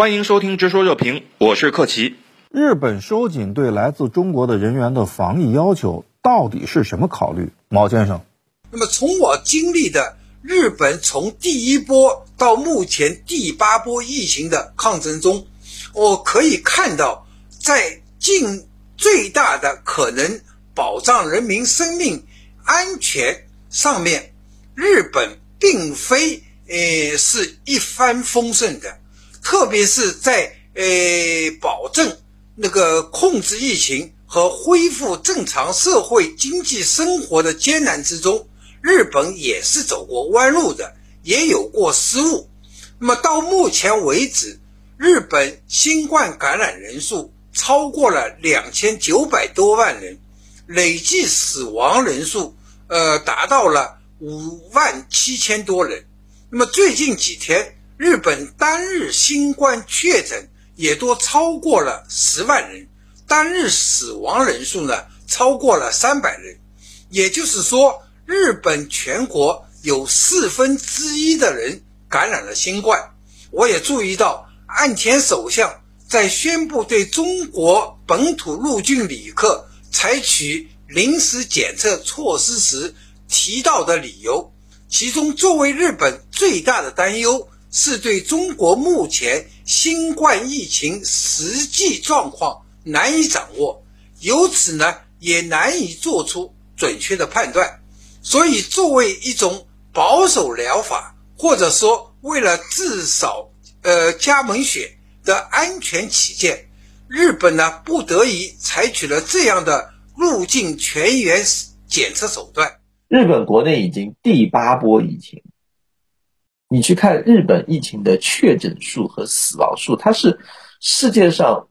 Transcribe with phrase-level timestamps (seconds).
[0.00, 2.16] 欢迎收听《直说热评》，我是克奇。
[2.50, 7.50] 日本收紧对来自中国的人员的防疫要求，到底是什么考虑？
[7.68, 8.22] 毛先生，
[8.70, 15.46] 那么从我经历的日本从第一波到目前第八波疫情的抗争中，
[15.92, 17.26] 我可以看到，
[17.58, 20.40] 在尽最大的可能
[20.74, 22.24] 保障人民生命
[22.64, 24.32] 安全上面，
[24.74, 28.96] 日本并非呃是一帆风顺的。
[29.42, 30.82] 特别是在呃
[31.60, 32.16] 保证
[32.54, 38.48] 那个控制疫情和恢复正常社会经济生活的艰难之中，
[38.80, 42.48] 日本也是走过弯路的，也有过失误。
[42.98, 44.60] 那么到目前为止，
[44.96, 50.18] 日本新冠感染人数超过了两千九百多万人，
[50.66, 52.54] 累计死亡人数
[52.88, 56.04] 呃达到了五万七千多人。
[56.50, 57.76] 那么最近几天。
[58.00, 62.88] 日本单日新冠确诊也都超过了十万人，
[63.28, 66.58] 单日死亡人数呢超过了三百人，
[67.10, 72.98] 也就是说，日本全国有四分之一的人感染了新冠。
[73.50, 82.94] 我也注意到，岸田首相在宣布对中国本土入境旅客采取临时检测措施时
[83.28, 84.54] 提到的理由，
[84.88, 87.46] 其中作为日本最大的担忧。
[87.70, 93.84] 是对中国目前新冠疫情实际状况难以掌握，
[94.20, 97.80] 由此呢也难以做出准确的判断。
[98.22, 103.50] 所以，作为一种保守疗法，或者说为了至少
[103.82, 106.68] 呃家门血的安全起见，
[107.08, 111.44] 日本呢不得已采取了这样的入境全员
[111.86, 112.80] 检测手段。
[113.08, 115.42] 日本国内已经第八波疫情。
[116.72, 120.38] 你去看日本疫情的确诊数和死亡数，它是
[120.78, 121.66] 世界上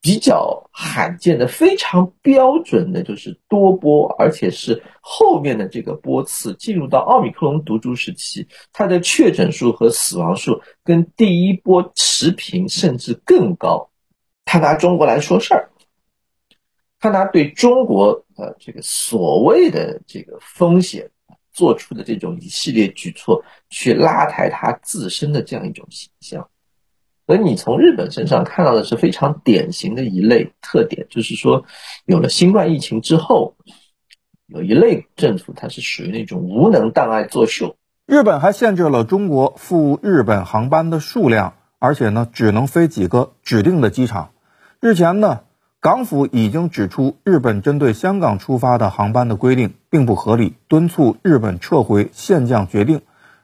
[0.00, 13.88] 比较罕见的、非常标准的，就是多波，而且是后面的这个波次进入到奥密克戎毒株时期，它的确诊数和死亡数跟第一波持平，甚至更高。
[14.44, 15.70] 他拿中国来说事儿，
[16.98, 21.12] 他拿对中国呃这个所谓的这个风险。
[21.56, 26.48] 做出的这种一系列举措，去拉抬他自身的这样一种形象，
[27.26, 31.64] 而你从日本身上看到的是非常典型的一类特点，就是说，
[32.04, 33.56] 有了新冠疫情之后，
[34.46, 37.74] 有一类政府它是属于那种无能档案作秀。
[38.04, 44.32] 日本还限制了中国赴日本航班的数量，而且呢，只能飞几个指定的机场。
[44.80, 45.40] 日前呢。
[45.86, 53.02] 港府已经指出，日本针对香港出发的航班的规定并不合理，敦促日本撤回限降决定。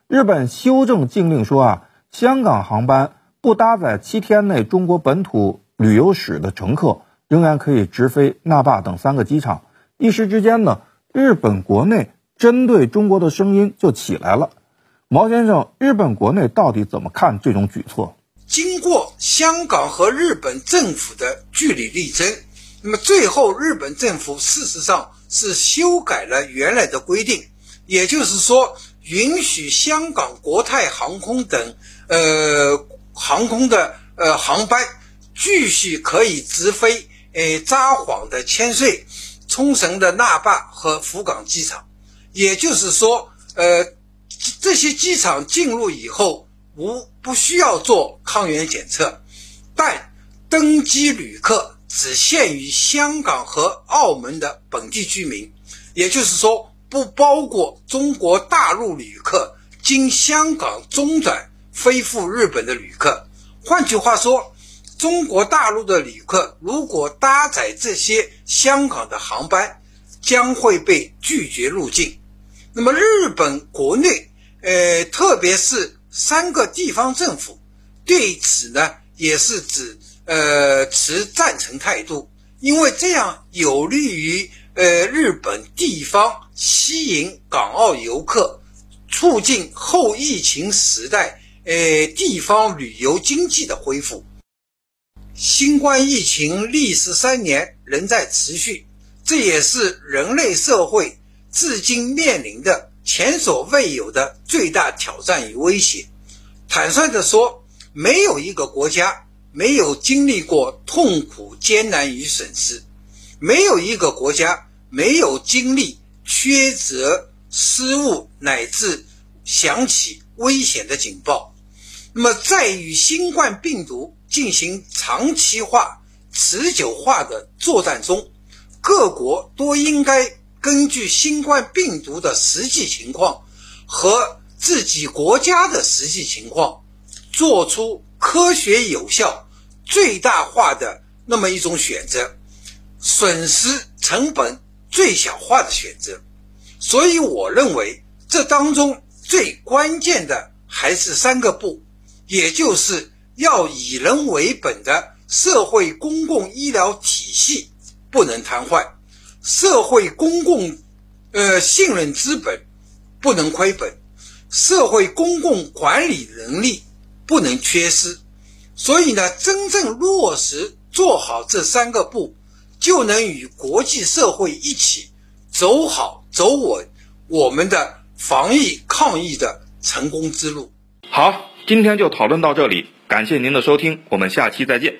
[0.08, 9.62] 日本修正禁令说啊，香港航班不搭载七天内中国本土旅游史的乘客，仍然可以直飞那霸等三个机场。
[9.96, 10.80] 一时之间呢，
[11.12, 14.50] 日本国内针对中国的声音就起来了。
[15.06, 18.16] 毛先生，日本国内到底怎么看这种举措？
[18.52, 22.30] 经过香港和日本政府的据理力争，
[22.82, 27.42] 那么最后日本政府事实上是修改了原来的规定，
[27.86, 31.74] 也就是说，允许香港国泰航空等
[32.08, 34.86] 呃航空的呃航班
[35.34, 39.06] 继续可以直飞呃札幌的千岁、
[39.48, 41.82] 冲绳的那霸和福冈机场，
[42.34, 43.82] 也就是说，呃
[44.60, 46.46] 这些机场进入以后。
[46.74, 49.20] 无不需要做抗原检测，
[49.76, 50.10] 但
[50.48, 55.52] 登机旅客只限于香港和澳门的本地居民，
[55.92, 63.26] 也就是说，不包括中国大陆旅客经香港中转飞赴日本的旅客。
[63.64, 64.54] 换句话说，
[64.96, 69.82] 中国大陆的旅客如果搭载这些香港的航班，
[70.22, 72.18] 将会被拒绝入境。
[72.72, 74.30] 那么，日本国内，
[74.62, 75.98] 呃，特别是。
[76.14, 77.58] 三个地方政府
[78.04, 82.28] 对此呢也是指呃持赞成态度，
[82.60, 88.60] 因为这样有利于呃日本地方吸引港澳游客，
[89.08, 94.22] 促进后疫情时代呃地方旅游经济的恢复。
[95.34, 98.86] 新冠疫情历时三年仍在持续，
[99.24, 101.18] 这也是人类社会
[101.50, 102.90] 至今面临的。
[103.04, 106.06] 前所未有的最大挑战与威胁。
[106.74, 112.82] 坦率地说，没有一个国家没有经历过痛苦、艰难与损失，
[113.38, 119.04] 没有一个国家没有经历缺责、失误乃至
[119.44, 121.54] 响起危险的警报。
[122.14, 126.00] 那么在与新冠病毒进行长期化、
[126.32, 128.30] 持久化的作战中，
[128.80, 133.44] 各国都应该根据新冠病毒的实际情况
[133.84, 136.84] 和自己国家的实际情况，
[137.32, 139.48] 做出科学有效、
[139.84, 142.36] 最大化的那么一种选择，
[143.00, 144.56] 损失成本
[144.88, 146.16] 最小化的选择。
[146.78, 151.82] 所以，我认为这当中最关键的还是三个不，
[152.28, 157.68] 也就是要以人为本的社会公共医疗体系
[158.12, 158.88] 不能瘫痪，
[159.42, 160.78] 社会公共
[161.32, 162.64] 呃信任资本
[163.20, 163.92] 不能亏本。
[164.52, 166.82] 社会公共管理能力
[167.26, 168.18] 不能缺失，
[168.76, 172.34] 所以呢，真正落实做好这三个步，
[172.78, 175.08] 就能与国际社会一起
[175.50, 176.86] 走好走稳
[177.28, 180.70] 我们的防疫抗疫的成功之路。
[181.08, 184.96] 好，今天就讨论到这里，感谢您的收听，我们下期再见。